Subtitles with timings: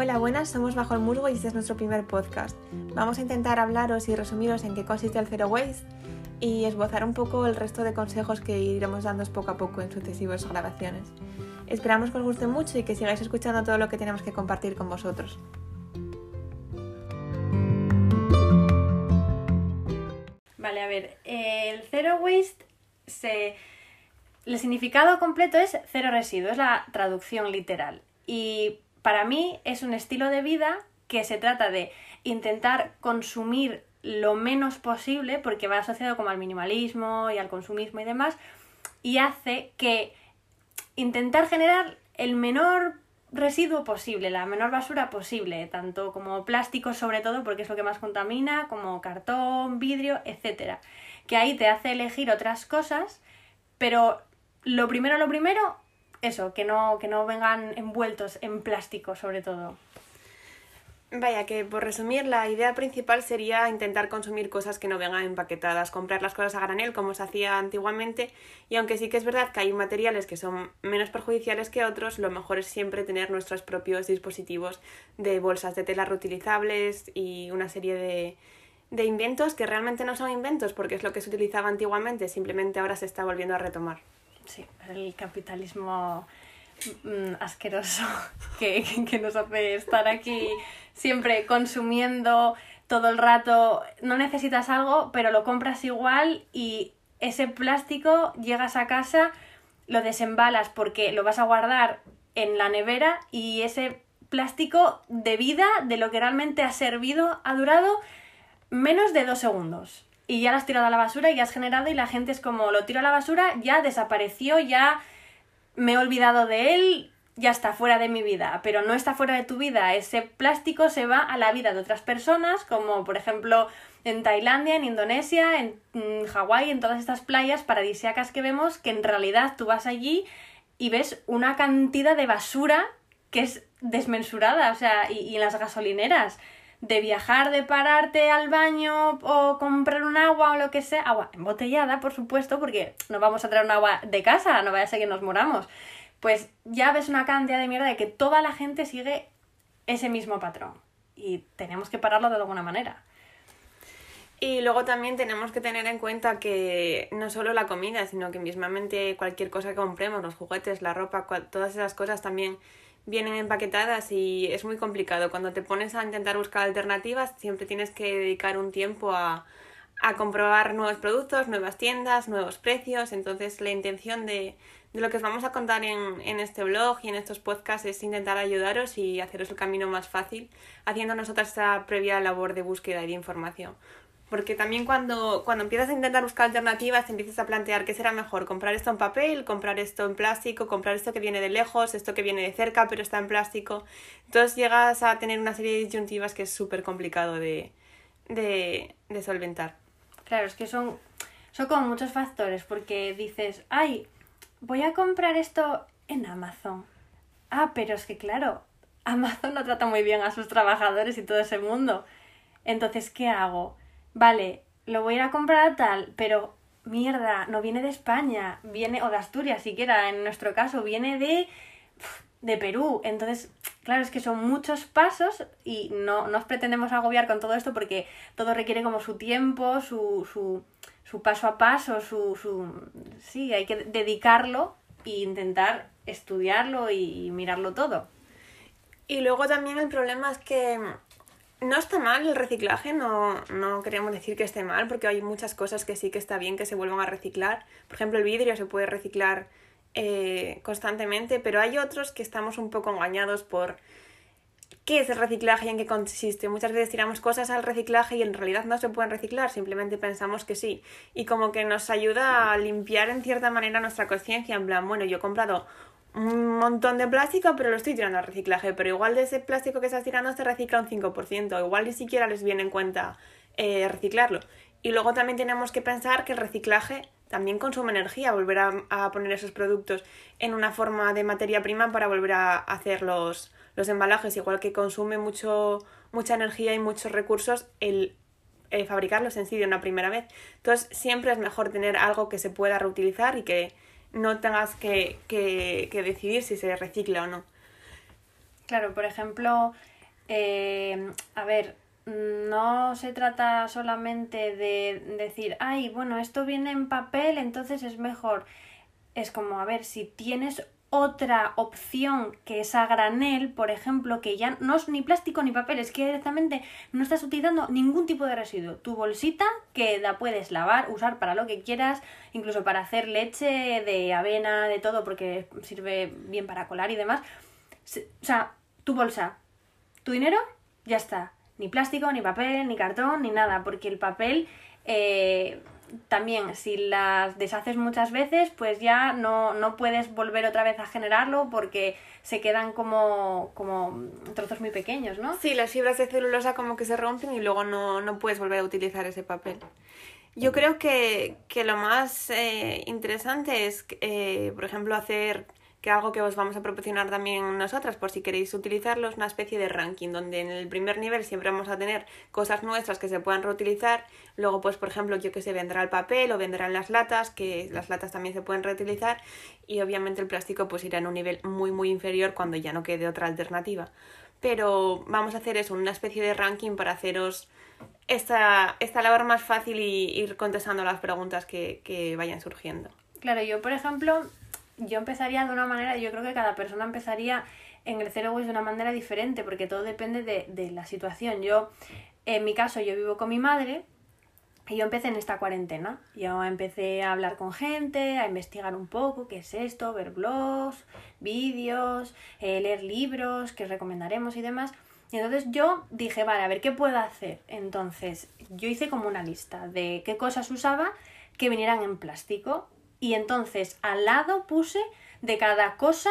[0.00, 2.56] Hola, buenas, somos Bajo el Musgo y este es nuestro primer podcast.
[2.94, 5.88] Vamos a intentar hablaros y resumiros en qué consiste el Zero Waste
[6.38, 9.90] y esbozar un poco el resto de consejos que iremos dando poco a poco en
[9.90, 11.02] sucesivas grabaciones.
[11.66, 14.76] Esperamos que os guste mucho y que sigáis escuchando todo lo que tenemos que compartir
[14.76, 15.40] con vosotros.
[20.58, 22.64] Vale, a ver, el Zero Waste
[23.08, 23.56] se...
[24.46, 28.00] El significado completo es cero residuos, es la traducción literal.
[28.28, 31.90] Y para mí es un estilo de vida que se trata de
[32.24, 38.04] intentar consumir lo menos posible, porque va asociado como al minimalismo y al consumismo y
[38.04, 38.36] demás,
[39.02, 40.12] y hace que
[40.94, 42.96] intentar generar el menor
[43.32, 47.82] residuo posible, la menor basura posible, tanto como plástico sobre todo, porque es lo que
[47.82, 50.82] más contamina, como cartón, vidrio, etcétera.
[51.26, 53.22] Que ahí te hace elegir otras cosas,
[53.78, 54.20] pero
[54.64, 55.78] lo primero, lo primero,
[56.22, 59.76] eso, que no, que no vengan envueltos en plástico sobre todo.
[61.10, 65.90] Vaya, que por resumir, la idea principal sería intentar consumir cosas que no vengan empaquetadas,
[65.90, 68.30] comprar las cosas a granel como se hacía antiguamente
[68.68, 72.18] y aunque sí que es verdad que hay materiales que son menos perjudiciales que otros,
[72.18, 74.80] lo mejor es siempre tener nuestros propios dispositivos
[75.16, 78.36] de bolsas de tela reutilizables y una serie de,
[78.90, 82.80] de inventos que realmente no son inventos porque es lo que se utilizaba antiguamente, simplemente
[82.80, 84.00] ahora se está volviendo a retomar.
[84.48, 86.26] Sí, el capitalismo
[87.04, 88.02] mm, asqueroso
[88.58, 90.48] que, que nos hace estar aquí
[90.94, 93.82] siempre consumiendo todo el rato.
[94.00, 99.32] No necesitas algo, pero lo compras igual y ese plástico llegas a casa,
[99.86, 102.00] lo desembalas porque lo vas a guardar
[102.34, 107.54] en la nevera y ese plástico de vida, de lo que realmente ha servido, ha
[107.54, 108.00] durado
[108.70, 111.50] menos de dos segundos y ya lo has tirado a la basura y ya has
[111.50, 115.00] generado y la gente es como lo tiro a la basura, ya desapareció, ya
[115.74, 119.34] me he olvidado de él, ya está fuera de mi vida, pero no está fuera
[119.34, 123.16] de tu vida, ese plástico se va a la vida de otras personas, como por
[123.16, 123.68] ejemplo
[124.04, 128.90] en Tailandia, en Indonesia, en mm, Hawái, en todas estas playas paradisíacas que vemos, que
[128.90, 130.26] en realidad tú vas allí
[130.76, 132.84] y ves una cantidad de basura
[133.30, 136.38] que es desmensurada, o sea, y en las gasolineras
[136.80, 141.30] de viajar, de pararte al baño o comprar un agua o lo que sea, agua
[141.32, 144.86] embotellada, por supuesto, porque no vamos a traer un agua de casa, no vaya a
[144.86, 145.68] ser que nos moramos.
[146.20, 149.28] Pues ya ves una cantidad de mierda de que toda la gente sigue
[149.86, 150.74] ese mismo patrón
[151.16, 153.02] y tenemos que pararlo de alguna manera.
[154.40, 158.38] Y luego también tenemos que tener en cuenta que no solo la comida, sino que
[158.38, 162.56] mismamente cualquier cosa que compremos, los juguetes, la ropa, todas esas cosas también
[163.06, 165.30] vienen empaquetadas y es muy complicado.
[165.30, 169.46] Cuando te pones a intentar buscar alternativas, siempre tienes que dedicar un tiempo a,
[170.00, 173.12] a comprobar nuevos productos, nuevas tiendas, nuevos precios.
[173.12, 174.56] Entonces, la intención de,
[174.92, 177.86] de lo que os vamos a contar en, en, este blog y en estos podcasts
[177.86, 180.50] es intentar ayudaros y haceros el camino más fácil,
[180.84, 183.74] haciendo nosotras esa previa labor de búsqueda y de información.
[184.30, 188.12] Porque también cuando, cuando empiezas a intentar buscar alternativas, te empiezas a plantear qué será
[188.12, 191.94] mejor, comprar esto en papel, comprar esto en plástico, comprar esto que viene de lejos,
[191.94, 193.84] esto que viene de cerca pero está en plástico.
[194.26, 197.72] Entonces llegas a tener una serie de disyuntivas que es súper complicado de,
[198.28, 199.76] de, de solventar.
[200.24, 200.98] Claro, es que son,
[201.52, 204.06] son como muchos factores, porque dices, ay,
[204.60, 206.84] voy a comprar esto en Amazon.
[207.50, 208.62] Ah, pero es que claro,
[209.04, 212.04] Amazon no trata muy bien a sus trabajadores y todo ese mundo.
[212.66, 213.74] Entonces, ¿qué hago?
[214.18, 218.60] Vale, lo voy a ir a comprar a tal, pero mierda, no viene de España,
[218.62, 221.48] viene, o de Asturias siquiera, en nuestro caso, viene de,
[222.40, 223.00] de Perú.
[223.04, 223.52] Entonces,
[223.84, 228.06] claro, es que son muchos pasos y no nos pretendemos agobiar con todo esto porque
[228.34, 230.64] todo requiere como su tiempo, su, su,
[231.04, 232.90] su paso a paso, su, su...
[233.20, 238.08] Sí, hay que dedicarlo e intentar estudiarlo y mirarlo todo.
[239.06, 240.78] Y luego también el problema es que
[241.60, 245.54] no está mal el reciclaje, no, no queremos decir que esté mal, porque hay muchas
[245.54, 247.66] cosas que sí que está bien que se vuelvan a reciclar.
[247.88, 249.48] Por ejemplo, el vidrio se puede reciclar
[249.94, 253.76] eh, constantemente, pero hay otros que estamos un poco engañados por
[254.84, 256.48] qué es el reciclaje y en qué consiste.
[256.48, 260.44] Muchas veces tiramos cosas al reciclaje y en realidad no se pueden reciclar, simplemente pensamos
[260.44, 260.82] que sí.
[261.12, 265.04] Y como que nos ayuda a limpiar en cierta manera nuestra conciencia, en plan, bueno,
[265.04, 265.66] yo he comprado
[266.18, 268.74] un montón de plástico, pero lo estoy tirando al reciclaje.
[268.74, 271.58] Pero igual de ese plástico que estás tirando se recicla un 5%.
[271.64, 273.18] Igual ni siquiera les viene en cuenta
[273.56, 274.40] eh, reciclarlo.
[274.82, 279.32] Y luego también tenemos que pensar que el reciclaje también consume energía, volver a, poner
[279.32, 280.04] esos productos
[280.38, 284.72] en una forma de materia prima para volver a hacer los, los embalajes, igual que
[284.72, 288.16] consume mucho, mucha energía y muchos recursos el
[288.70, 290.26] eh, fabricarlos en sí de una primera vez.
[290.56, 293.74] Entonces siempre es mejor tener algo que se pueda reutilizar y que,
[294.18, 297.44] no tengas que, que, que decidir si se recicla o no.
[298.66, 299.72] Claro, por ejemplo,
[300.28, 301.76] eh, a ver,
[302.06, 308.44] no se trata solamente de decir, ay, bueno, esto viene en papel, entonces es mejor.
[309.14, 314.38] Es como, a ver, si tienes otra opción que es a granel, por ejemplo, que
[314.38, 316.62] ya no es ni plástico ni papel, es que directamente
[316.92, 318.76] no estás utilizando ningún tipo de residuo.
[318.76, 319.44] Tu bolsita
[319.74, 322.02] que la puedes lavar, usar para lo que quieras,
[322.32, 327.20] incluso para hacer leche de avena, de todo, porque sirve bien para colar y demás.
[327.84, 328.52] O sea,
[328.84, 329.36] tu bolsa,
[330.04, 330.38] tu dinero,
[330.86, 331.32] ya está.
[331.58, 334.48] Ni plástico, ni papel, ni cartón, ni nada, porque el papel...
[334.86, 335.62] Eh,
[336.08, 340.86] también si las deshaces muchas veces, pues ya no, no puedes volver otra vez a
[340.86, 344.04] generarlo porque se quedan como, como
[344.34, 345.36] trozos muy pequeños, ¿no?
[345.38, 348.60] Sí, las fibras de celulosa como que se rompen y luego no, no puedes volver
[348.60, 349.58] a utilizar ese papel.
[350.34, 355.46] Yo creo que, que lo más eh, interesante es, eh, por ejemplo, hacer
[355.80, 359.26] que algo que os vamos a proporcionar también nosotras por si queréis utilizarlo es una
[359.26, 363.08] especie de ranking donde en el primer nivel siempre vamos a tener cosas nuestras que
[363.08, 364.04] se puedan reutilizar.
[364.36, 367.68] Luego pues por ejemplo yo que sé vendrá el papel o vendrán las latas que
[367.72, 369.22] las latas también se pueden reutilizar.
[369.68, 372.82] Y obviamente el plástico pues irá en un nivel muy muy inferior cuando ya no
[372.82, 373.90] quede otra alternativa.
[374.40, 377.48] Pero vamos a hacer eso una especie de ranking para haceros
[378.08, 382.90] esta, esta labor más fácil y ir contestando las preguntas que, que vayan surgiendo.
[383.20, 384.22] Claro, yo por ejemplo
[384.78, 387.44] yo empezaría de una manera, yo creo que cada persona empezaría
[387.84, 391.42] en el Zero de una manera diferente, porque todo depende de, de la situación.
[391.42, 391.70] Yo,
[392.26, 393.84] en mi caso, yo vivo con mi madre,
[394.68, 395.98] y yo empecé en esta cuarentena.
[396.14, 400.84] Yo empecé a hablar con gente, a investigar un poco qué es esto, ver blogs,
[401.20, 404.72] vídeos, eh, leer libros que recomendaremos y demás.
[405.10, 407.40] Y entonces yo dije, vale, a ver qué puedo hacer.
[407.48, 410.92] Entonces yo hice como una lista de qué cosas usaba
[411.38, 412.68] que vinieran en plástico
[413.00, 414.80] y entonces al lado puse
[415.22, 416.10] de cada cosa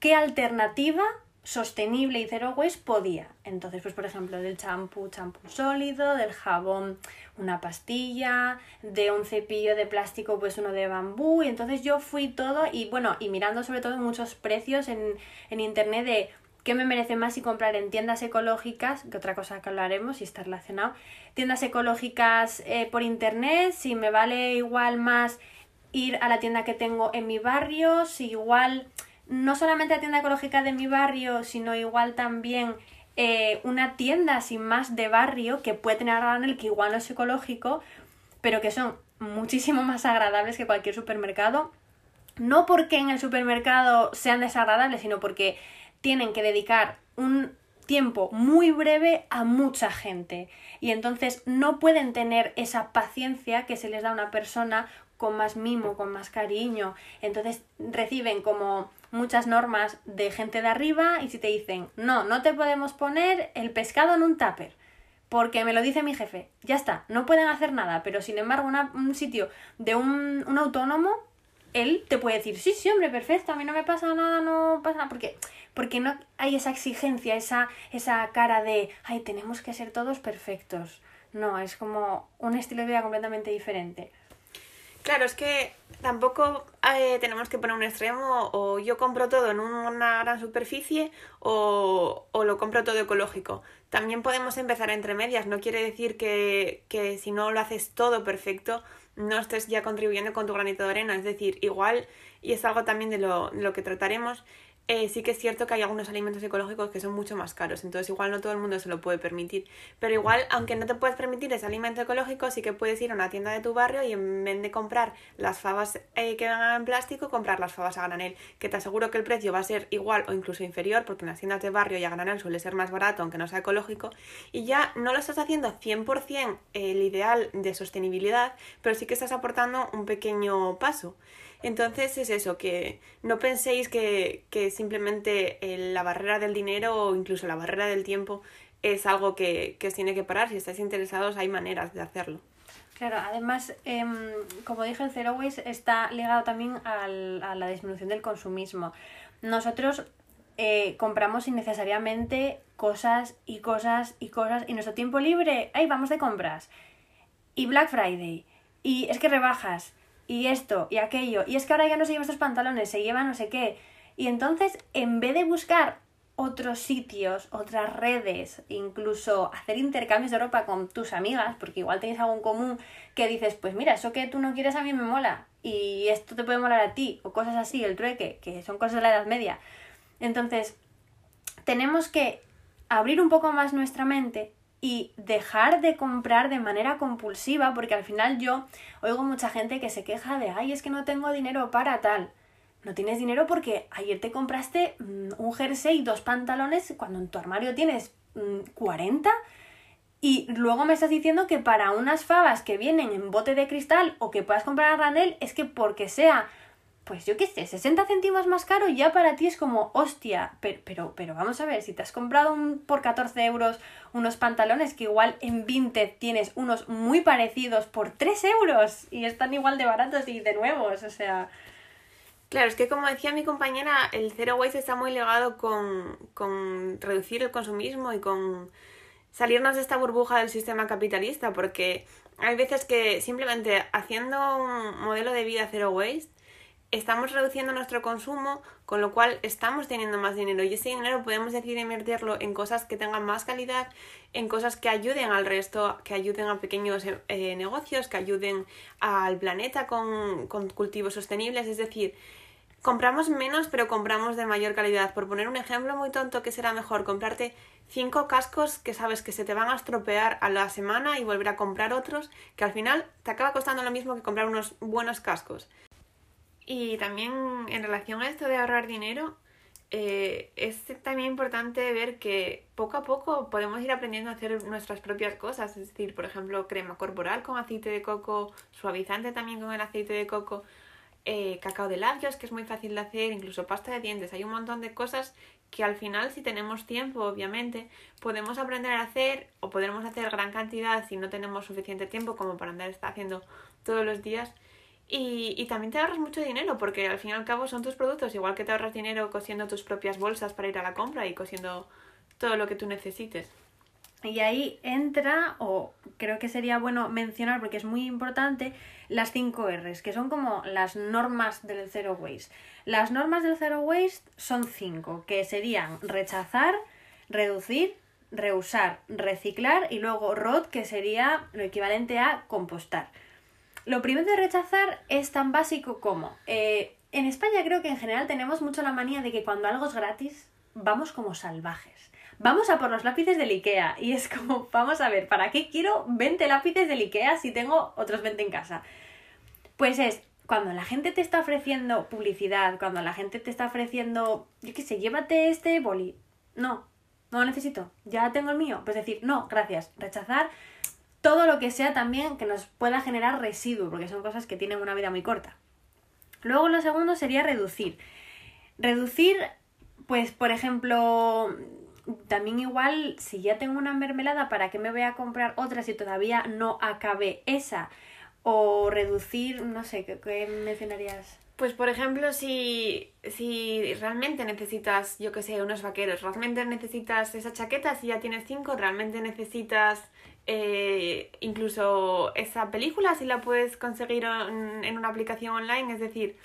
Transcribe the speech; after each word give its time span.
qué 0.00 0.14
alternativa 0.14 1.04
sostenible 1.44 2.20
y 2.20 2.26
zero 2.26 2.54
waste 2.56 2.80
podía. 2.84 3.28
Entonces, 3.44 3.82
pues 3.82 3.94
por 3.94 4.06
ejemplo, 4.06 4.38
del 4.40 4.56
champú, 4.56 5.08
champú 5.08 5.46
sólido, 5.48 6.16
del 6.16 6.32
jabón, 6.32 6.98
una 7.36 7.60
pastilla, 7.60 8.58
de 8.82 9.12
un 9.12 9.26
cepillo 9.26 9.76
de 9.76 9.86
plástico, 9.86 10.38
pues 10.40 10.56
uno 10.56 10.72
de 10.72 10.88
bambú. 10.88 11.42
Y 11.42 11.48
entonces 11.48 11.82
yo 11.82 12.00
fui 12.00 12.28
todo 12.28 12.64
y 12.72 12.88
bueno, 12.88 13.16
y 13.20 13.28
mirando 13.28 13.62
sobre 13.62 13.82
todo 13.82 13.98
muchos 13.98 14.34
precios 14.34 14.88
en, 14.88 14.98
en 15.50 15.60
internet 15.60 16.06
de 16.06 16.30
qué 16.64 16.74
me 16.74 16.86
merece 16.86 17.14
más 17.14 17.34
si 17.34 17.42
comprar 17.42 17.76
en 17.76 17.90
tiendas 17.90 18.22
ecológicas, 18.22 19.04
que 19.10 19.18
otra 19.18 19.34
cosa 19.34 19.60
que 19.60 19.68
hablaremos 19.68 20.22
y 20.22 20.24
está 20.24 20.42
relacionado, 20.42 20.94
tiendas 21.34 21.62
ecológicas 21.62 22.62
eh, 22.64 22.88
por 22.90 23.02
internet, 23.02 23.72
si 23.72 23.94
me 23.94 24.10
vale 24.10 24.54
igual 24.54 24.96
más 24.96 25.38
ir 25.94 26.18
a 26.20 26.28
la 26.28 26.40
tienda 26.40 26.64
que 26.64 26.74
tengo 26.74 27.10
en 27.14 27.26
mi 27.26 27.38
barrio, 27.38 28.04
si 28.04 28.30
igual 28.30 28.88
no 29.26 29.56
solamente 29.56 29.94
la 29.94 30.00
tienda 30.00 30.18
ecológica 30.18 30.62
de 30.62 30.72
mi 30.72 30.86
barrio, 30.86 31.44
sino 31.44 31.74
igual 31.74 32.14
también 32.14 32.74
eh, 33.16 33.60
una 33.62 33.96
tienda 33.96 34.40
sin 34.40 34.62
más 34.62 34.96
de 34.96 35.08
barrio 35.08 35.62
que 35.62 35.72
puede 35.72 35.96
tener 35.96 36.16
granel 36.16 36.56
que 36.58 36.66
igual 36.66 36.90
no 36.90 36.98
es 36.98 37.10
ecológico, 37.10 37.80
pero 38.40 38.60
que 38.60 38.70
son 38.70 38.96
muchísimo 39.20 39.82
más 39.84 40.04
agradables 40.04 40.56
que 40.56 40.66
cualquier 40.66 40.94
supermercado. 40.94 41.72
No 42.36 42.66
porque 42.66 42.98
en 42.98 43.10
el 43.10 43.20
supermercado 43.20 44.10
sean 44.12 44.40
desagradables, 44.40 45.00
sino 45.00 45.20
porque 45.20 45.56
tienen 46.00 46.32
que 46.32 46.42
dedicar 46.42 46.98
un 47.16 47.56
tiempo 47.86 48.30
muy 48.32 48.72
breve 48.72 49.26
a 49.30 49.44
mucha 49.44 49.90
gente 49.90 50.48
y 50.80 50.90
entonces 50.90 51.42
no 51.46 51.78
pueden 51.78 52.12
tener 52.12 52.52
esa 52.56 52.92
paciencia 52.92 53.66
que 53.66 53.76
se 53.76 53.88
les 53.88 54.02
da 54.02 54.10
a 54.10 54.14
una 54.14 54.30
persona 54.30 54.88
con 55.16 55.36
más 55.36 55.56
mimo, 55.56 55.94
con 55.94 56.10
más 56.12 56.30
cariño. 56.30 56.94
Entonces 57.22 57.62
reciben 57.78 58.42
como 58.42 58.90
muchas 59.10 59.46
normas 59.46 59.98
de 60.04 60.30
gente 60.30 60.60
de 60.60 60.68
arriba 60.68 61.22
y 61.22 61.30
si 61.30 61.38
te 61.38 61.48
dicen, 61.48 61.88
no, 61.96 62.24
no 62.24 62.42
te 62.42 62.52
podemos 62.52 62.92
poner 62.92 63.50
el 63.54 63.70
pescado 63.70 64.14
en 64.14 64.22
un 64.22 64.36
tupper, 64.36 64.72
porque 65.28 65.64
me 65.64 65.72
lo 65.72 65.82
dice 65.82 66.02
mi 66.02 66.14
jefe, 66.14 66.48
ya 66.62 66.76
está, 66.76 67.04
no 67.08 67.24
pueden 67.24 67.46
hacer 67.46 67.72
nada, 67.72 68.02
pero 68.02 68.22
sin 68.22 68.38
embargo 68.38 68.68
un 68.94 69.14
sitio 69.14 69.48
de 69.78 69.94
un, 69.94 70.44
un 70.46 70.58
autónomo, 70.58 71.10
él 71.74 72.04
te 72.08 72.18
puede 72.18 72.38
decir, 72.38 72.58
sí, 72.58 72.72
sí, 72.72 72.88
hombre, 72.88 73.10
perfecto, 73.10 73.52
a 73.52 73.56
mí 73.56 73.64
no 73.64 73.72
me 73.72 73.82
pasa 73.82 74.14
nada, 74.14 74.40
no 74.40 74.80
pasa 74.82 74.98
nada, 74.98 75.08
porque, 75.08 75.36
porque 75.74 76.00
no 76.00 76.16
hay 76.38 76.54
esa 76.54 76.70
exigencia, 76.70 77.34
esa, 77.34 77.68
esa 77.92 78.28
cara 78.32 78.62
de, 78.62 78.90
ay, 79.04 79.20
tenemos 79.20 79.60
que 79.60 79.74
ser 79.74 79.90
todos 79.90 80.20
perfectos. 80.20 81.02
No, 81.32 81.58
es 81.58 81.76
como 81.76 82.28
un 82.38 82.56
estilo 82.56 82.82
de 82.82 82.88
vida 82.88 83.02
completamente 83.02 83.50
diferente. 83.50 84.12
Claro, 85.04 85.26
es 85.26 85.34
que 85.34 85.74
tampoco 86.00 86.64
eh, 86.96 87.18
tenemos 87.20 87.50
que 87.50 87.58
poner 87.58 87.76
un 87.76 87.82
extremo 87.82 88.48
o 88.54 88.78
yo 88.78 88.96
compro 88.96 89.28
todo 89.28 89.50
en 89.50 89.60
una 89.60 90.20
gran 90.20 90.40
superficie 90.40 91.12
o, 91.40 92.26
o, 92.32 92.44
lo 92.44 92.56
compro 92.56 92.84
todo 92.84 92.98
ecológico. 92.98 93.62
También 93.90 94.22
podemos 94.22 94.56
empezar 94.56 94.88
entre 94.88 95.12
medias. 95.14 95.46
No 95.46 95.60
quiere 95.60 95.82
decir 95.82 96.16
que, 96.16 96.84
que 96.88 97.18
si 97.18 97.32
no 97.32 97.52
lo 97.52 97.60
haces 97.60 97.90
todo 97.94 98.24
perfecto 98.24 98.82
no 99.16 99.38
estés 99.38 99.68
ya 99.68 99.82
contribuyendo 99.82 100.32
con 100.32 100.46
tu 100.46 100.54
granito 100.54 100.84
de 100.84 100.90
arena. 100.90 101.14
Es 101.14 101.24
decir, 101.24 101.58
igual, 101.60 102.08
y 102.42 102.52
es 102.52 102.64
algo 102.64 102.84
también 102.84 103.10
de 103.10 103.18
lo, 103.18 103.50
de 103.50 103.62
lo 103.62 103.72
que 103.72 103.82
trataremos, 103.82 104.44
eh, 104.86 105.08
sí 105.08 105.22
que 105.22 105.30
es 105.30 105.38
cierto 105.38 105.66
que 105.66 105.72
hay 105.74 105.82
algunos 105.82 106.10
alimentos 106.10 106.42
ecológicos 106.42 106.90
que 106.90 107.00
son 107.00 107.14
mucho 107.14 107.36
más 107.36 107.54
caros, 107.54 107.84
entonces 107.84 108.10
igual 108.10 108.30
no 108.30 108.40
todo 108.42 108.52
el 108.52 108.58
mundo 108.58 108.78
se 108.78 108.90
lo 108.90 109.00
puede 109.00 109.18
permitir. 109.18 109.66
Pero 109.98 110.12
igual, 110.12 110.42
aunque 110.50 110.76
no 110.76 110.84
te 110.84 110.94
puedes 110.94 111.16
permitir 111.16 111.52
ese 111.54 111.64
alimento 111.64 112.02
ecológico, 112.02 112.50
sí 112.50 112.60
que 112.60 112.74
puedes 112.74 113.00
ir 113.00 113.10
a 113.10 113.14
una 113.14 113.30
tienda 113.30 113.52
de 113.52 113.60
tu 113.60 113.72
barrio 113.72 114.02
y 114.02 114.12
en 114.12 114.44
vez 114.44 114.60
de 114.60 114.70
comprar 114.70 115.14
las 115.38 115.58
fabas 115.58 116.00
eh, 116.16 116.36
que 116.36 116.48
vengan 116.48 116.76
en 116.76 116.84
plástico, 116.84 117.30
comprar 117.30 117.60
las 117.60 117.72
fabas 117.72 117.96
a 117.96 118.06
granel, 118.06 118.36
que 118.58 118.68
te 118.68 118.76
aseguro 118.76 119.10
que 119.10 119.16
el 119.16 119.24
precio 119.24 119.52
va 119.52 119.60
a 119.60 119.62
ser 119.62 119.86
igual 119.90 120.24
o 120.28 120.34
incluso 120.34 120.64
inferior, 120.64 121.06
porque 121.06 121.24
en 121.24 121.30
las 121.30 121.40
tiendas 121.40 121.62
de 121.62 121.70
barrio 121.70 121.98
y 121.98 122.04
a 122.04 122.10
granel 122.10 122.38
suele 122.38 122.58
ser 122.58 122.74
más 122.74 122.90
barato, 122.90 123.22
aunque 123.22 123.38
no 123.38 123.48
sea 123.48 123.60
ecológico, 123.60 124.10
y 124.52 124.66
ya 124.66 124.92
no 124.96 125.12
lo 125.14 125.18
estás 125.18 125.38
haciendo 125.38 125.72
100% 125.80 126.58
el 126.74 127.02
ideal 127.02 127.48
de 127.54 127.74
sostenibilidad, 127.74 128.54
pero 128.82 128.94
sí 128.94 129.06
que 129.06 129.14
estás 129.14 129.32
aportando 129.32 129.88
un 129.94 130.04
pequeño 130.04 130.78
paso. 130.78 131.16
Entonces 131.64 132.18
es 132.18 132.28
eso, 132.28 132.58
que 132.58 133.00
no 133.22 133.38
penséis 133.38 133.88
que, 133.88 134.44
que 134.50 134.70
simplemente 134.70 135.58
la 135.94 136.02
barrera 136.02 136.38
del 136.38 136.52
dinero 136.52 136.94
o 136.94 137.16
incluso 137.16 137.46
la 137.46 137.54
barrera 137.54 137.86
del 137.86 138.04
tiempo 138.04 138.42
es 138.82 139.06
algo 139.06 139.34
que, 139.34 139.76
que 139.78 139.88
os 139.88 139.94
tiene 139.94 140.14
que 140.14 140.24
parar. 140.24 140.50
Si 140.50 140.56
estáis 140.56 140.78
interesados 140.78 141.38
hay 141.38 141.48
maneras 141.48 141.94
de 141.94 142.02
hacerlo. 142.02 142.38
Claro, 142.98 143.16
además, 143.16 143.74
eh, 143.86 144.04
como 144.64 144.82
dije, 144.82 145.04
el 145.04 145.10
Zero 145.10 145.32
Waste 145.32 145.68
está 145.70 146.12
ligado 146.12 146.44
también 146.44 146.82
a 146.84 147.08
la 147.08 147.68
disminución 147.68 148.10
del 148.10 148.20
consumismo. 148.20 148.92
Nosotros 149.40 150.04
eh, 150.58 150.98
compramos 150.98 151.48
innecesariamente 151.48 152.60
cosas 152.76 153.36
y 153.46 153.60
cosas 153.60 154.16
y 154.20 154.28
cosas 154.28 154.64
y 154.68 154.74
nuestro 154.74 154.92
tiempo 154.92 155.18
libre, 155.18 155.70
ahí 155.72 155.86
vamos 155.86 156.10
de 156.10 156.18
compras. 156.18 156.68
Y 157.54 157.64
Black 157.64 157.88
Friday. 157.88 158.44
Y 158.82 159.06
es 159.08 159.18
que 159.18 159.30
rebajas 159.30 159.94
y 160.26 160.46
esto 160.46 160.88
y 160.90 160.98
aquello, 160.98 161.44
y 161.46 161.56
es 161.56 161.66
que 161.66 161.72
ahora 161.72 161.88
ya 161.88 161.96
no 161.96 162.04
se 162.04 162.12
llevan 162.12 162.22
estos 162.22 162.38
pantalones, 162.38 162.90
se 162.90 163.02
lleva 163.02 163.24
no 163.24 163.34
sé 163.34 163.48
qué. 163.48 163.78
Y 164.16 164.28
entonces, 164.28 164.78
en 164.92 165.20
vez 165.20 165.34
de 165.34 165.44
buscar 165.44 165.98
otros 166.36 166.80
sitios, 166.80 167.48
otras 167.50 167.94
redes, 167.94 168.62
incluso 168.68 169.52
hacer 169.52 169.78
intercambios 169.78 170.32
de 170.32 170.38
ropa 170.38 170.66
con 170.66 170.88
tus 170.88 171.12
amigas, 171.12 171.56
porque 171.60 171.80
igual 171.80 172.00
tenéis 172.00 172.18
algo 172.18 172.34
en 172.34 172.40
común 172.40 172.78
que 173.14 173.28
dices, 173.28 173.54
pues 173.54 173.74
mira, 173.74 173.94
eso 173.94 174.12
que 174.12 174.26
tú 174.26 174.40
no 174.40 174.54
quieres 174.54 174.74
a 174.74 174.82
mí 174.82 174.92
me 174.92 175.04
mola, 175.04 175.46
y 175.62 176.08
esto 176.08 176.34
te 176.34 176.44
puede 176.44 176.58
molar 176.58 176.80
a 176.80 176.94
ti, 176.94 177.20
o 177.22 177.32
cosas 177.32 177.54
así, 177.56 177.84
el 177.84 177.96
trueque, 177.96 178.38
que 178.42 178.62
son 178.62 178.78
cosas 178.78 178.96
de 178.96 179.02
la 179.02 179.10
Edad 179.10 179.26
Media. 179.26 179.60
Entonces, 180.18 180.76
tenemos 181.64 182.08
que 182.08 182.42
abrir 182.88 183.20
un 183.20 183.28
poco 183.28 183.52
más 183.52 183.72
nuestra 183.72 184.04
mente 184.04 184.52
y 184.84 185.12
dejar 185.16 185.80
de 185.80 185.96
comprar 185.96 186.50
de 186.50 186.60
manera 186.60 186.98
compulsiva, 186.98 187.72
porque 187.72 187.94
al 187.94 188.04
final 188.04 188.38
yo 188.38 188.66
oigo 189.00 189.22
mucha 189.22 189.48
gente 189.48 189.80
que 189.80 189.88
se 189.88 190.04
queja 190.04 190.38
de, 190.38 190.50
ay, 190.50 190.72
es 190.72 190.82
que 190.82 190.90
no 190.90 191.04
tengo 191.04 191.32
dinero 191.32 191.70
para 191.70 192.02
tal. 192.02 192.30
No 192.82 192.92
tienes 192.92 193.18
dinero 193.18 193.46
porque 193.46 193.88
ayer 193.90 194.20
te 194.20 194.30
compraste 194.30 194.94
mm, 194.98 195.30
un 195.38 195.54
jersey 195.54 196.00
y 196.00 196.04
dos 196.04 196.20
pantalones 196.20 196.92
cuando 196.98 197.18
en 197.18 197.28
tu 197.28 197.38
armario 197.38 197.74
tienes 197.74 198.12
40 198.74 199.30
mm, 199.30 199.32
y 200.20 200.52
luego 200.54 200.84
me 200.84 200.92
estás 200.92 201.08
diciendo 201.08 201.46
que 201.46 201.58
para 201.58 201.92
unas 201.92 202.26
fabas 202.26 202.60
que 202.60 202.76
vienen 202.76 203.10
en 203.12 203.30
bote 203.30 203.54
de 203.54 203.66
cristal 203.66 204.16
o 204.18 204.30
que 204.30 204.42
puedas 204.42 204.64
comprar 204.64 204.92
a 204.92 204.96
granel 204.98 205.38
es 205.40 205.54
que 205.54 205.64
porque 205.64 206.10
sea 206.10 206.46
pues 207.04 207.26
yo 207.26 207.36
qué 207.36 207.46
sé, 207.46 207.66
60 207.66 208.06
céntimos 208.06 208.46
más 208.46 208.64
caro 208.64 208.88
ya 208.88 209.12
para 209.12 209.36
ti 209.36 209.46
es 209.46 209.56
como, 209.56 209.90
hostia, 209.92 210.54
pero, 210.60 210.80
pero, 210.84 211.12
pero 211.14 211.34
vamos 211.34 211.60
a 211.60 211.66
ver, 211.66 211.82
si 211.82 211.92
te 211.92 212.02
has 212.02 212.12
comprado 212.12 212.52
un, 212.52 212.78
por 212.78 213.02
14 213.02 213.44
euros 213.44 213.78
unos 214.12 214.36
pantalones 214.36 214.94
que 214.94 215.04
igual 215.04 215.36
en 215.40 215.66
Vinted 215.66 216.12
tienes 216.18 216.52
unos 216.54 216.88
muy 216.88 217.20
parecidos 217.20 217.86
por 217.86 218.10
3 218.10 218.44
euros 218.44 219.06
y 219.10 219.26
están 219.26 219.52
igual 219.52 219.76
de 219.76 219.84
baratos 219.84 220.26
y 220.28 220.40
de 220.40 220.54
nuevos, 220.54 221.02
o 221.02 221.10
sea... 221.10 221.50
Claro, 222.48 222.68
es 222.68 222.76
que 222.76 222.88
como 222.88 223.08
decía 223.08 223.32
mi 223.32 223.42
compañera, 223.42 223.96
el 224.12 224.30
Zero 224.30 224.54
Waste 224.56 224.78
está 224.78 224.94
muy 224.94 225.10
ligado 225.10 225.56
con, 225.56 226.16
con 226.34 227.00
reducir 227.00 227.42
el 227.42 227.50
consumismo 227.50 228.12
y 228.12 228.20
con 228.20 228.70
salirnos 229.32 229.74
de 229.74 229.80
esta 229.80 229.96
burbuja 229.96 230.38
del 230.38 230.50
sistema 230.50 230.86
capitalista, 230.86 231.52
porque 231.52 232.06
hay 232.38 232.54
veces 232.54 232.84
que 232.84 233.20
simplemente 233.20 233.84
haciendo 233.92 234.58
un 234.58 235.00
modelo 235.00 235.32
de 235.32 235.42
vida 235.42 235.66
Zero 235.68 235.90
Waste 235.90 236.30
estamos 236.90 237.32
reduciendo 237.32 237.72
nuestro 237.72 238.02
consumo, 238.02 238.62
con 238.86 239.00
lo 239.00 239.12
cual 239.12 239.38
estamos 239.42 239.88
teniendo 239.88 240.18
más 240.18 240.36
dinero 240.36 240.62
y 240.62 240.74
ese 240.74 240.90
dinero 240.90 241.22
podemos 241.22 241.52
decidir 241.52 241.78
invertirlo 241.78 242.40
en 242.40 242.54
cosas 242.54 242.84
que 242.84 242.96
tengan 242.96 243.24
más 243.24 243.44
calidad, 243.44 243.88
en 244.32 244.48
cosas 244.48 244.76
que 244.76 244.88
ayuden 244.88 245.30
al 245.32 245.46
resto, 245.46 245.98
que 246.04 246.14
ayuden 246.14 246.46
a 246.46 246.60
pequeños 246.60 247.04
eh, 247.06 247.56
negocios, 247.56 248.08
que 248.08 248.16
ayuden 248.16 248.64
al 249.00 249.38
planeta 249.38 249.86
con, 249.86 250.46
con 250.46 250.68
cultivos 250.68 251.14
sostenibles, 251.14 251.66
es 251.66 251.78
decir, 251.78 252.14
compramos 252.82 253.30
menos 253.30 253.68
pero 253.68 253.88
compramos 253.88 254.36
de 254.36 254.46
mayor 254.46 254.74
calidad. 254.74 255.14
Por 255.14 255.26
poner 255.26 255.48
un 255.48 255.56
ejemplo 255.56 255.96
muy 255.96 256.10
tonto, 256.10 256.42
¿qué 256.42 256.52
será 256.52 256.72
mejor? 256.72 257.04
Comprarte 257.04 257.54
cinco 257.88 258.28
cascos 258.28 258.78
que 258.78 258.94
sabes 258.94 259.22
que 259.22 259.32
se 259.32 259.44
te 259.44 259.54
van 259.54 259.68
a 259.68 259.76
estropear 259.76 260.38
a 260.40 260.50
la 260.50 260.68
semana 260.68 261.18
y 261.18 261.24
volver 261.24 261.48
a 261.48 261.56
comprar 261.56 261.92
otros, 261.92 262.30
que 262.56 262.64
al 262.64 262.72
final 262.72 263.06
te 263.22 263.30
acaba 263.30 263.52
costando 263.52 263.82
lo 263.82 263.90
mismo 263.90 264.14
que 264.14 264.22
comprar 264.22 264.46
unos 264.46 264.74
buenos 264.80 265.20
cascos. 265.20 265.68
Y 266.66 266.96
también 266.98 267.32
en 267.68 267.82
relación 267.82 268.22
a 268.22 268.28
esto 268.28 268.48
de 268.48 268.56
ahorrar 268.56 268.86
dinero, 268.86 269.36
eh, 269.90 270.50
es 270.56 270.82
también 271.02 271.30
importante 271.30 271.92
ver 271.92 272.18
que 272.18 272.66
poco 272.74 272.96
a 272.96 273.04
poco 273.04 273.48
podemos 273.50 273.80
ir 273.80 273.92
aprendiendo 273.92 274.30
a 274.30 274.32
hacer 274.32 274.64
nuestras 274.64 275.00
propias 275.00 275.34
cosas. 275.36 275.76
Es 275.76 275.88
decir, 275.88 276.14
por 276.14 276.24
ejemplo, 276.24 276.66
crema 276.66 276.96
corporal 276.96 277.42
con 277.42 277.58
aceite 277.58 277.90
de 277.90 278.02
coco, 278.02 278.52
suavizante 278.72 279.32
también 279.32 279.60
con 279.60 279.72
el 279.72 279.80
aceite 279.80 280.12
de 280.12 280.26
coco, 280.26 280.64
eh, 281.26 281.58
cacao 281.62 281.88
de 281.88 281.96
labios, 281.96 282.36
que 282.36 282.46
es 282.46 282.52
muy 282.52 282.64
fácil 282.64 282.94
de 282.94 283.00
hacer, 283.02 283.32
incluso 283.32 283.66
pasta 283.66 283.92
de 283.92 284.00
dientes. 284.00 284.32
Hay 284.32 284.44
un 284.44 284.50
montón 284.50 284.80
de 284.80 284.94
cosas 284.94 285.34
que 285.70 285.84
al 285.84 285.96
final, 285.96 286.30
si 286.30 286.42
tenemos 286.42 286.86
tiempo, 286.86 287.22
obviamente, 287.24 287.88
podemos 288.20 288.58
aprender 288.58 288.92
a 288.92 289.02
hacer 289.02 289.48
o 289.60 289.70
podremos 289.70 290.04
hacer 290.04 290.30
gran 290.30 290.50
cantidad 290.52 291.06
si 291.08 291.16
no 291.16 291.30
tenemos 291.30 291.66
suficiente 291.66 292.06
tiempo 292.06 292.36
como 292.36 292.56
para 292.56 292.72
andar 292.72 292.94
haciendo 293.02 293.42
todos 293.84 294.04
los 294.04 294.22
días 294.22 294.52
y, 295.08 295.54
y, 295.56 295.66
también 295.66 295.92
te 295.92 295.98
ahorras 295.98 296.18
mucho 296.18 296.40
dinero 296.40 296.78
porque 296.78 297.06
al 297.06 297.18
fin 297.18 297.30
y 297.30 297.34
al 297.34 297.44
cabo 297.44 297.66
son 297.66 297.82
tus 297.82 297.94
productos, 297.94 298.34
igual 298.34 298.54
que 298.54 298.64
te 298.64 298.72
ahorras 298.72 298.94
dinero 298.94 299.30
cosiendo 299.30 299.66
tus 299.68 299.82
propias 299.82 300.18
bolsas 300.18 300.52
para 300.52 300.68
ir 300.68 300.78
a 300.78 300.82
la 300.82 300.94
compra 300.94 301.26
y 301.26 301.34
cosiendo 301.34 301.88
todo 302.38 302.56
lo 302.56 302.66
que 302.66 302.74
tú 302.74 302.86
necesites. 302.86 303.48
Y 304.24 304.40
ahí 304.40 304.80
entra, 304.82 305.56
o 305.58 305.92
creo 306.16 306.38
que 306.38 306.48
sería 306.48 306.78
bueno 306.78 307.10
mencionar 307.10 307.60
porque 307.60 307.76
es 307.76 307.84
muy 307.84 308.06
importante, 308.06 308.72
las 309.08 309.32
5 309.32 309.70
R's, 309.70 310.00
que 310.00 310.14
son 310.14 310.30
como 310.30 310.62
las 310.64 310.96
normas 310.96 311.66
del 311.66 311.90
Zero 311.90 312.16
Waste. 312.18 312.52
Las 312.86 313.10
normas 313.10 313.42
del 313.42 313.58
Zero 313.58 313.80
Waste 313.80 314.30
son 314.36 314.64
5, 314.64 315.24
que 315.26 315.44
serían 315.44 316.00
rechazar, 316.00 316.74
reducir, 317.28 317.96
reusar, 318.30 319.00
reciclar 319.08 319.88
y 319.90 319.98
luego 319.98 320.34
ROT, 320.34 320.68
que 320.68 320.86
sería 320.86 321.44
lo 321.52 321.62
equivalente 321.62 322.18
a 322.18 322.44
compostar. 322.48 323.10
Lo 323.84 324.00
primero 324.02 324.26
de 324.26 324.36
rechazar 324.36 325.00
es 325.08 325.30
tan 325.30 325.52
básico 325.52 326.00
como, 326.00 326.36
eh, 326.46 326.96
en 327.12 327.26
España 327.26 327.62
creo 327.64 327.82
que 327.82 327.88
en 327.88 327.96
general 327.96 328.26
tenemos 328.26 328.62
mucho 328.62 328.82
la 328.82 328.92
manía 328.92 329.20
de 329.22 329.30
que 329.30 329.44
cuando 329.44 329.68
algo 329.68 329.86
es 329.86 329.94
gratis, 329.94 330.48
vamos 330.74 331.12
como 331.12 331.34
salvajes. 331.34 332.10
Vamos 332.38 332.68
a 332.70 332.78
por 332.78 332.90
los 332.90 333.04
lápices 333.04 333.38
del 333.38 333.50
IKEA 333.50 333.96
y 334.00 334.12
es 334.12 334.28
como, 334.28 334.68
vamos 334.72 335.00
a 335.00 335.08
ver, 335.08 335.28
¿para 335.28 335.50
qué 335.50 335.68
quiero 335.68 336.04
20 336.08 336.48
lápices 336.48 336.88
del 336.88 337.00
IKEA 337.00 337.36
si 337.36 337.52
tengo 337.52 337.94
otros 337.96 338.22
20 338.22 338.42
en 338.42 338.50
casa? 338.50 338.82
Pues 339.76 339.98
es, 339.98 340.22
cuando 340.46 340.72
la 340.72 340.84
gente 340.84 341.12
te 341.12 341.20
está 341.20 341.40
ofreciendo 341.40 342.08
publicidad, 342.08 342.78
cuando 342.78 343.00
la 343.00 343.12
gente 343.12 343.38
te 343.38 343.50
está 343.50 343.66
ofreciendo, 343.66 344.48
yo 344.62 344.74
qué 344.74 344.82
sé, 344.82 344.98
llévate 344.98 345.50
este 345.50 345.78
boli. 345.80 346.16
No, 346.56 346.86
no 347.30 347.40
lo 347.40 347.44
necesito, 347.44 347.90
ya 348.04 348.32
tengo 348.32 348.50
el 348.50 348.58
mío. 348.58 348.82
Pues 348.84 348.96
decir, 348.96 349.20
no, 349.22 349.46
gracias, 349.48 349.92
rechazar 349.96 350.50
todo 351.24 351.46
lo 351.46 351.58
que 351.58 351.70
sea 351.70 351.94
también 351.94 352.36
que 352.36 352.44
nos 352.44 352.66
pueda 352.66 353.00
generar 353.00 353.40
residuo, 353.40 353.88
porque 353.88 354.08
son 354.08 354.20
cosas 354.20 354.46
que 354.46 354.58
tienen 354.58 354.82
una 354.82 354.92
vida 354.92 355.08
muy 355.08 355.22
corta. 355.22 355.56
Luego 356.42 356.68
lo 356.68 356.82
segundo 356.82 357.16
sería 357.16 357.42
reducir. 357.42 357.96
Reducir, 358.76 359.38
pues 360.06 360.32
por 360.32 360.50
ejemplo, 360.50 361.56
también 362.28 362.58
igual, 362.58 363.16
si 363.18 363.40
ya 363.40 363.56
tengo 363.56 363.78
una 363.78 363.94
mermelada, 363.94 364.50
¿para 364.50 364.70
qué 364.70 364.78
me 364.78 364.90
voy 364.90 365.00
a 365.00 365.14
comprar 365.14 365.54
otra 365.56 365.82
si 365.82 365.94
todavía 365.94 366.42
no 366.42 366.76
acabe 366.82 367.42
esa? 367.46 367.88
O 368.42 368.90
reducir, 368.90 369.62
no 369.62 369.82
sé, 369.82 370.04
¿qué, 370.04 370.46
mencionarías? 370.66 371.38
Pues 371.56 371.72
por 371.72 371.88
ejemplo, 371.88 372.34
si, 372.34 373.14
si 373.22 373.94
realmente 373.94 374.44
necesitas, 374.44 375.18
yo 375.18 375.32
que 375.32 375.40
sé, 375.40 375.62
unos 375.62 375.80
vaqueros, 375.80 376.20
realmente 376.20 376.66
necesitas 376.66 377.34
esa 377.34 377.54
chaqueta, 377.54 377.94
si 377.94 378.08
ya 378.08 378.20
tienes 378.20 378.44
cinco, 378.46 378.76
realmente 378.76 379.22
necesitas 379.22 380.10
eh, 380.46 381.30
incluso 381.40 382.34
esa 382.34 382.70
película 382.70 383.14
si 383.14 383.24
la 383.24 383.40
puedes 383.40 383.76
conseguir 383.76 384.24
en, 384.24 384.96
una 384.96 385.08
aplicación 385.08 385.54
online, 385.54 385.92
es 385.92 386.00
decir, 386.00 386.36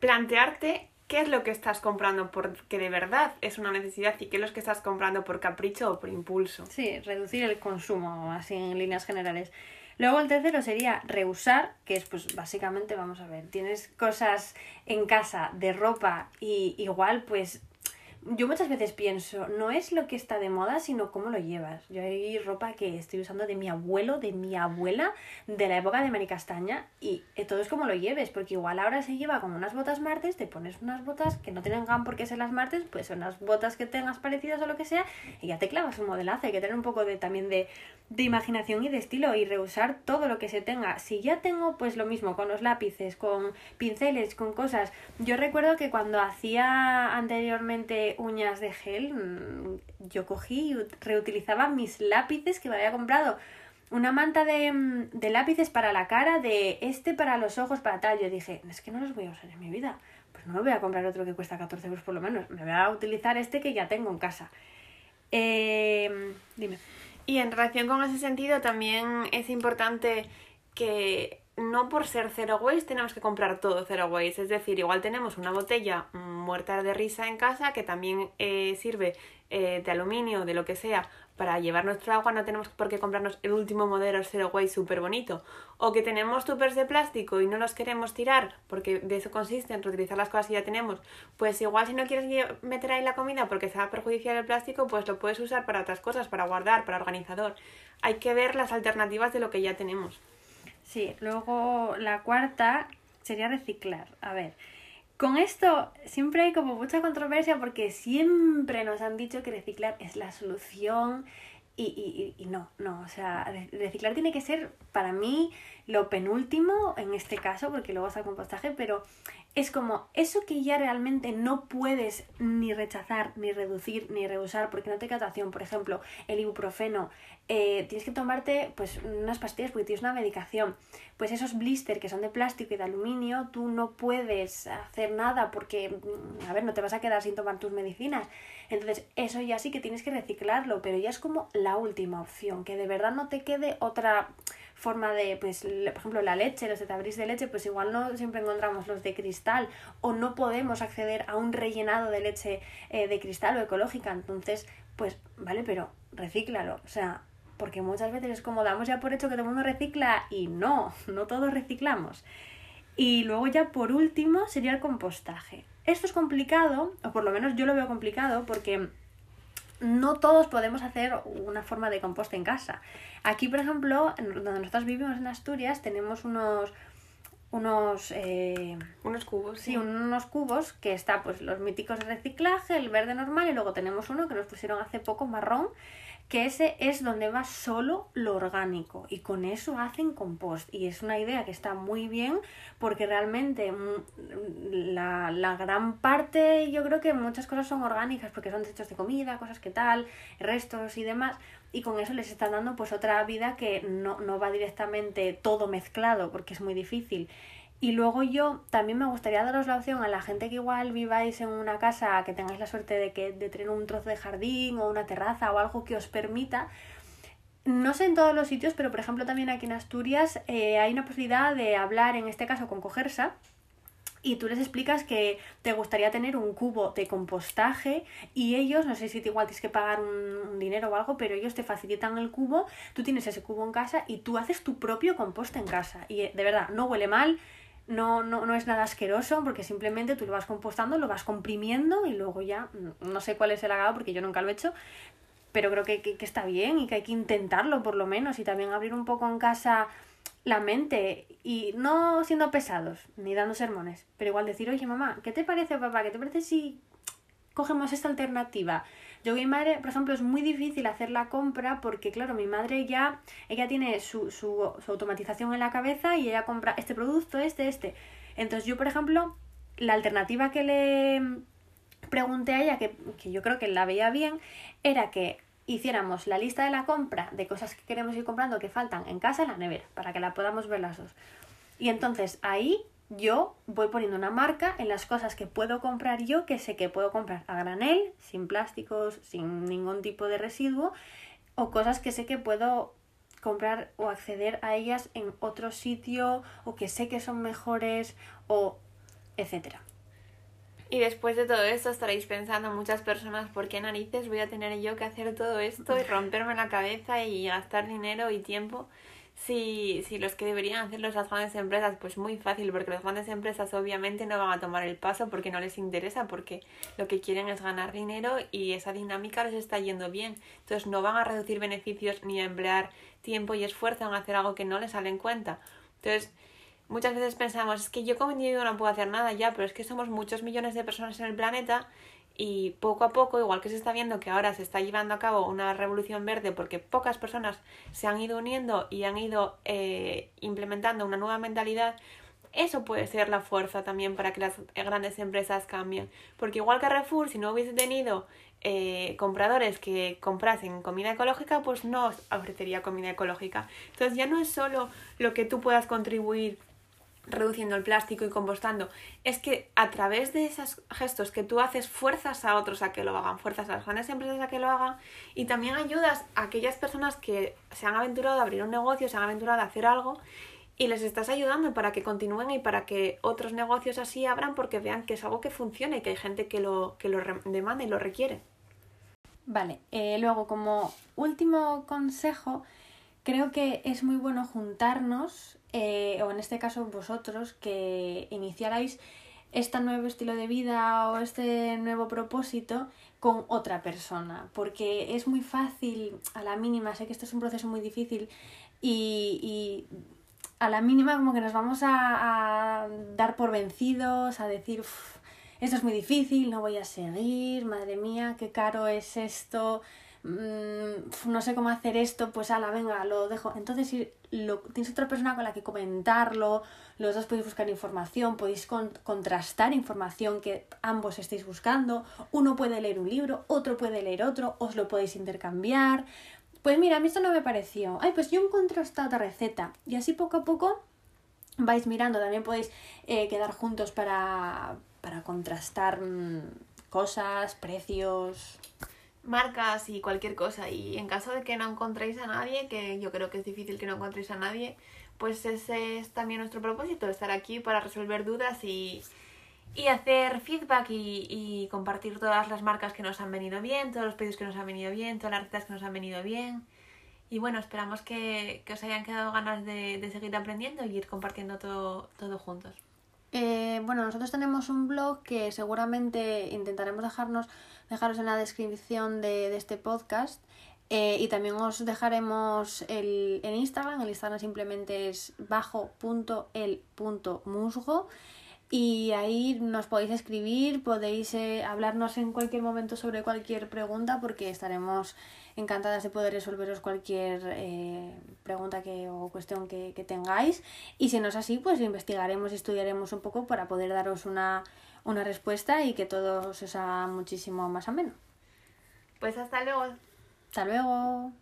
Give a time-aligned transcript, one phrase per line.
[0.00, 4.36] plantearte qué es lo que estás comprando porque de verdad es una necesidad y qué
[4.36, 6.66] es lo que estás comprando por capricho o por impulso.
[6.66, 9.52] Sí, reducir el consumo, así en líneas generales.
[9.98, 14.54] Luego el tercero sería reusar, que es pues básicamente, vamos a ver, tienes cosas
[14.86, 17.62] en casa de ropa y igual pues
[18.22, 21.88] yo muchas veces pienso, no es lo que está de moda, sino cómo lo llevas.
[21.88, 25.12] Yo hay ropa que estoy usando de mi abuelo, de mi abuela,
[25.46, 29.02] de la época de Mari Castaña, y todo es como lo lleves, porque igual ahora
[29.02, 32.26] se lleva como unas botas martes, te pones unas botas que no tengan por qué
[32.26, 35.04] ser las martes, pues son unas botas que tengas parecidas o lo que sea,
[35.40, 36.46] y ya te clavas un modelazo.
[36.46, 37.68] Hay que tener un poco de también de,
[38.10, 40.98] de imaginación y de estilo y reusar todo lo que se tenga.
[40.98, 44.92] Si ya tengo, pues lo mismo, con los lápices, con pinceles, con cosas.
[45.18, 52.00] Yo recuerdo que cuando hacía anteriormente uñas de gel, mm, yo cogí y reutilizaba mis
[52.00, 53.38] lápices que me había comprado.
[53.90, 58.00] Una manta de, mm, de lápices para la cara, de este para los ojos, para
[58.00, 58.18] tal.
[58.20, 59.98] Yo dije, es que no los voy a usar en mi vida.
[60.32, 62.48] Pues no me voy a comprar otro que cuesta 14 euros por lo menos.
[62.50, 64.50] Me voy a utilizar este que ya tengo en casa.
[65.32, 66.78] Eh, dime.
[67.26, 70.24] Y en relación con ese sentido también es importante
[70.74, 74.42] que no por ser zero waste tenemos que comprar todo zero waste.
[74.42, 79.14] Es decir, igual tenemos una botella muerta de risa en casa que también eh, sirve
[79.50, 82.98] eh, de aluminio, de lo que sea, para llevar nuestro agua no tenemos por qué
[82.98, 85.42] comprarnos el último modelo Zero Waste súper bonito.
[85.78, 89.72] O que tenemos tupers de plástico y no los queremos tirar, porque de eso consiste
[89.72, 91.00] en reutilizar las cosas que ya tenemos.
[91.36, 94.44] Pues igual si no quieres meter ahí la comida porque se va a perjudiciar el
[94.44, 97.54] plástico, pues lo puedes usar para otras cosas, para guardar, para organizador.
[98.02, 100.20] Hay que ver las alternativas de lo que ya tenemos.
[100.88, 102.88] Sí, luego la cuarta
[103.22, 104.08] sería reciclar.
[104.22, 104.54] A ver,
[105.18, 110.16] con esto siempre hay como mucha controversia porque siempre nos han dicho que reciclar es
[110.16, 111.26] la solución
[111.76, 115.52] y, y, y, no, no, o sea, reciclar tiene que ser para mí
[115.86, 119.04] lo penúltimo en este caso, porque luego está el compostaje, pero
[119.54, 124.90] es como eso que ya realmente no puedes ni rechazar, ni reducir, ni reusar porque
[124.90, 127.10] no te catación, por ejemplo, el ibuprofeno,
[127.48, 130.76] eh, tienes que tomarte pues unas pastillas porque tienes una medicación,
[131.16, 135.50] pues esos blister que son de plástico y de aluminio, tú no puedes hacer nada
[135.50, 138.28] porque, mm, a ver, no te vas a quedar sin tomar tus medicinas.
[138.70, 142.64] Entonces, eso ya sí que tienes que reciclarlo, pero ya es como la última opción,
[142.64, 144.28] que de verdad no te quede otra
[144.78, 148.40] forma de, pues, por ejemplo, la leche, los tabriz de leche, pues igual no siempre
[148.40, 149.68] encontramos los de cristal
[150.00, 154.12] o no podemos acceder a un rellenado de leche eh, de cristal o ecológica.
[154.12, 156.76] Entonces, pues, vale, pero recíclalo.
[156.84, 157.22] O sea,
[157.56, 160.46] porque muchas veces es como damos ya por hecho que todo el mundo recicla y
[160.46, 162.24] no, no todos reciclamos.
[162.96, 165.64] Y luego ya por último sería el compostaje.
[165.86, 168.90] Esto es complicado, o por lo menos yo lo veo complicado, porque
[169.80, 172.80] no todos podemos hacer una forma de composta en casa.
[173.22, 176.72] Aquí, por ejemplo, donde nosotros vivimos en Asturias, tenemos unos
[177.50, 182.90] unos eh, unos cubos sí, unos cubos que está pues los míticos de reciclaje el
[182.90, 185.68] verde normal y luego tenemos uno que nos pusieron hace poco marrón
[186.28, 190.72] que ese es donde va solo lo orgánico y con eso hacen compost.
[190.72, 192.38] Y es una idea que está muy bien
[192.78, 194.04] porque realmente mm,
[194.94, 198.96] la, la gran parte yo creo que muchas cosas son orgánicas porque son desechos de
[198.96, 200.06] comida, cosas que tal,
[200.38, 201.36] restos y demás
[201.72, 205.66] y con eso les están dando pues otra vida que no, no va directamente todo
[205.66, 207.28] mezclado porque es muy difícil
[207.80, 211.40] y luego yo también me gustaría daros la opción a la gente que igual viváis
[211.40, 214.78] en una casa, que tengáis la suerte de, que, de tener un trozo de jardín
[214.78, 216.68] o una terraza o algo que os permita.
[217.64, 220.92] No sé en todos los sitios, pero por ejemplo también aquí en Asturias eh, hay
[220.92, 223.34] una posibilidad de hablar, en este caso con Cogersa,
[224.22, 228.94] y tú les explicas que te gustaría tener un cubo de compostaje y ellos, no
[228.94, 232.18] sé si te igual tienes que pagar un, dinero o algo, pero ellos te facilitan
[232.18, 235.66] el cubo, tú tienes ese cubo en casa y tú haces tu propio compost en
[235.66, 236.04] casa.
[236.08, 237.38] Y eh, de verdad, no huele mal,
[237.88, 242.06] no, no, no es nada asqueroso porque simplemente tú lo vas compostando, lo vas comprimiendo
[242.06, 244.52] y luego ya, mm, no sé cuál es el agado porque yo nunca lo he
[244.52, 244.72] hecho,
[245.52, 248.44] pero creo que, que, está bien y que hay que intentarlo por lo menos y
[248.44, 249.88] también abrir un poco en casa
[250.44, 255.32] la mente y no siendo pesados ni dando sermones, pero igual decir, oye mamá, ¿qué
[255.32, 256.02] te parece papá?
[256.02, 256.80] ¿Qué te parece si
[257.58, 258.84] cogemos esta alternativa?
[259.24, 262.86] Yo mi madre, por ejemplo, es muy difícil hacer la compra porque, claro, mi madre
[262.86, 267.36] ya, ella tiene su, su, su automatización en la cabeza y ella compra este producto,
[267.38, 267.96] este, este.
[268.36, 269.36] Entonces yo, por ejemplo,
[269.76, 271.40] la alternativa que le
[272.10, 274.38] pregunté a ella, que, que yo creo que la veía bien,
[274.84, 278.68] era que hiciéramos la lista de la compra de cosas que queremos ir comprando que
[278.68, 281.10] faltan en casa en la nevera, para que la podamos ver las dos.
[281.80, 286.46] Y entonces ahí yo voy poniendo una marca en las cosas que puedo comprar yo,
[286.46, 290.92] que sé que puedo comprar a granel, sin plásticos, sin ningún tipo de residuo,
[291.54, 292.94] o cosas que sé que puedo
[293.40, 298.16] comprar o acceder a ellas en otro sitio, o que sé que son mejores,
[298.46, 298.78] o
[299.36, 299.80] etcétera.
[300.90, 304.80] Y después de todo esto estaréis pensando muchas personas, ¿por qué narices voy a tener
[304.80, 308.88] yo que hacer todo esto y romperme la cabeza y gastar dinero y tiempo?
[309.46, 313.28] Si, si los que deberían hacerlo las grandes empresas, pues muy fácil, porque las grandes
[313.28, 316.60] empresas obviamente no van a tomar el paso porque no les interesa, porque
[316.98, 320.34] lo que quieren es ganar dinero y esa dinámica les está yendo bien.
[320.60, 322.90] Entonces no van a reducir beneficios ni a emplear
[323.22, 325.60] tiempo y esfuerzo en hacer algo que no les sale en cuenta.
[326.02, 326.32] Entonces,
[326.88, 329.72] muchas veces pensamos, es que yo como individuo no puedo hacer nada ya, pero es
[329.72, 331.88] que somos muchos millones de personas en el planeta
[332.40, 335.18] y poco a poco, igual que se está viendo que ahora se está llevando a
[335.18, 337.58] cabo una revolución verde porque pocas personas
[337.90, 341.96] se han ido uniendo y han ido eh, implementando una nueva mentalidad,
[342.52, 346.08] eso puede ser la fuerza también para que las grandes empresas cambien.
[346.36, 348.28] Porque igual que Carrefour, si no hubiese tenido
[348.60, 353.68] eh, compradores que comprasen comida ecológica, pues no ofrecería comida ecológica.
[353.92, 356.56] Entonces ya no es solo lo que tú puedas contribuir
[357.30, 358.88] reduciendo el plástico y compostando,
[359.24, 363.04] es que a través de esos gestos que tú haces fuerzas a otros a que
[363.04, 364.96] lo hagan, fuerzas a las grandes empresas a que lo hagan
[365.34, 369.16] y también ayudas a aquellas personas que se han aventurado a abrir un negocio, se
[369.16, 370.20] han aventurado a hacer algo
[370.76, 374.78] y les estás ayudando para que continúen y para que otros negocios así abran porque
[374.78, 377.84] vean que es algo que funciona y que hay gente que lo, que lo demanda
[377.84, 378.40] y lo requiere.
[379.44, 382.64] Vale, eh, luego como último consejo,
[383.28, 388.98] creo que es muy bueno juntarnos, eh, o en este caso vosotros, que iniciarais
[389.52, 392.88] este nuevo estilo de vida o este nuevo propósito
[393.20, 397.40] con otra persona, porque es muy fácil, a la mínima, sé que esto es un
[397.40, 398.30] proceso muy difícil
[398.80, 399.84] y,
[400.58, 405.18] a la mínima como que nos vamos a, a dar por vencidos, a decir, "Uf,
[405.60, 409.82] esto es muy difícil, no voy a seguir, madre mía, qué caro es esto,
[410.22, 413.52] mm, no sé cómo hacer esto, pues ala, venga, lo dejo.
[413.56, 416.62] Entonces, si lo, tienes otra persona con la que comentarlo,
[416.98, 422.80] los dos podéis buscar información, podéis con- contrastar información que ambos estéis buscando, uno puede
[422.80, 426.04] leer un libro, otro puede leer otro, os lo podéis intercambiar.
[426.62, 427.98] Pues mira, a mí esto no me pareció.
[428.02, 429.72] Ay, pues yo encontré esta otra receta.
[429.86, 430.82] Y así poco a poco
[431.56, 432.70] vais mirando, también podéis
[433.06, 436.42] eh, quedar juntos para, para contrastar mm,
[436.90, 438.58] cosas, precios.
[439.28, 440.68] Marcas y cualquier cosa.
[440.70, 443.78] Y en caso de que no encontréis a nadie, que yo creo que es difícil
[443.78, 444.76] que no encontréis a nadie,
[445.18, 449.02] pues ese es también nuestro propósito, estar aquí para resolver dudas y,
[449.74, 454.06] y hacer feedback y, y compartir todas las marcas que nos han venido bien, todos
[454.06, 456.66] los pedidos que nos han venido bien, todas las recetas que nos han venido bien.
[457.30, 461.06] Y bueno, esperamos que, que os hayan quedado ganas de, de seguir aprendiendo y ir
[461.06, 462.74] compartiendo todo, todo juntos.
[463.32, 467.46] Eh, bueno, nosotros tenemos un blog que seguramente intentaremos dejarnos,
[467.90, 470.42] dejaros en la descripción de, este podcast.
[470.90, 474.00] Eh, y también os dejaremos el, el Instagram.
[474.00, 478.08] El Instagram simplemente es bajo.el.musgo.
[478.70, 484.50] Y ahí nos podéis escribir, podéis eh, hablarnos en cualquier momento sobre cualquier pregunta porque
[484.50, 485.16] estaremos
[485.56, 490.62] encantadas de poder resolveros cualquier eh, pregunta que, o cuestión que, que tengáis.
[490.98, 494.64] Y si no es así, pues investigaremos y estudiaremos un poco para poder daros una,
[495.04, 498.12] una respuesta y que todo se os haga muchísimo más ameno.
[499.18, 499.94] Pues hasta luego.
[500.50, 501.32] Hasta luego.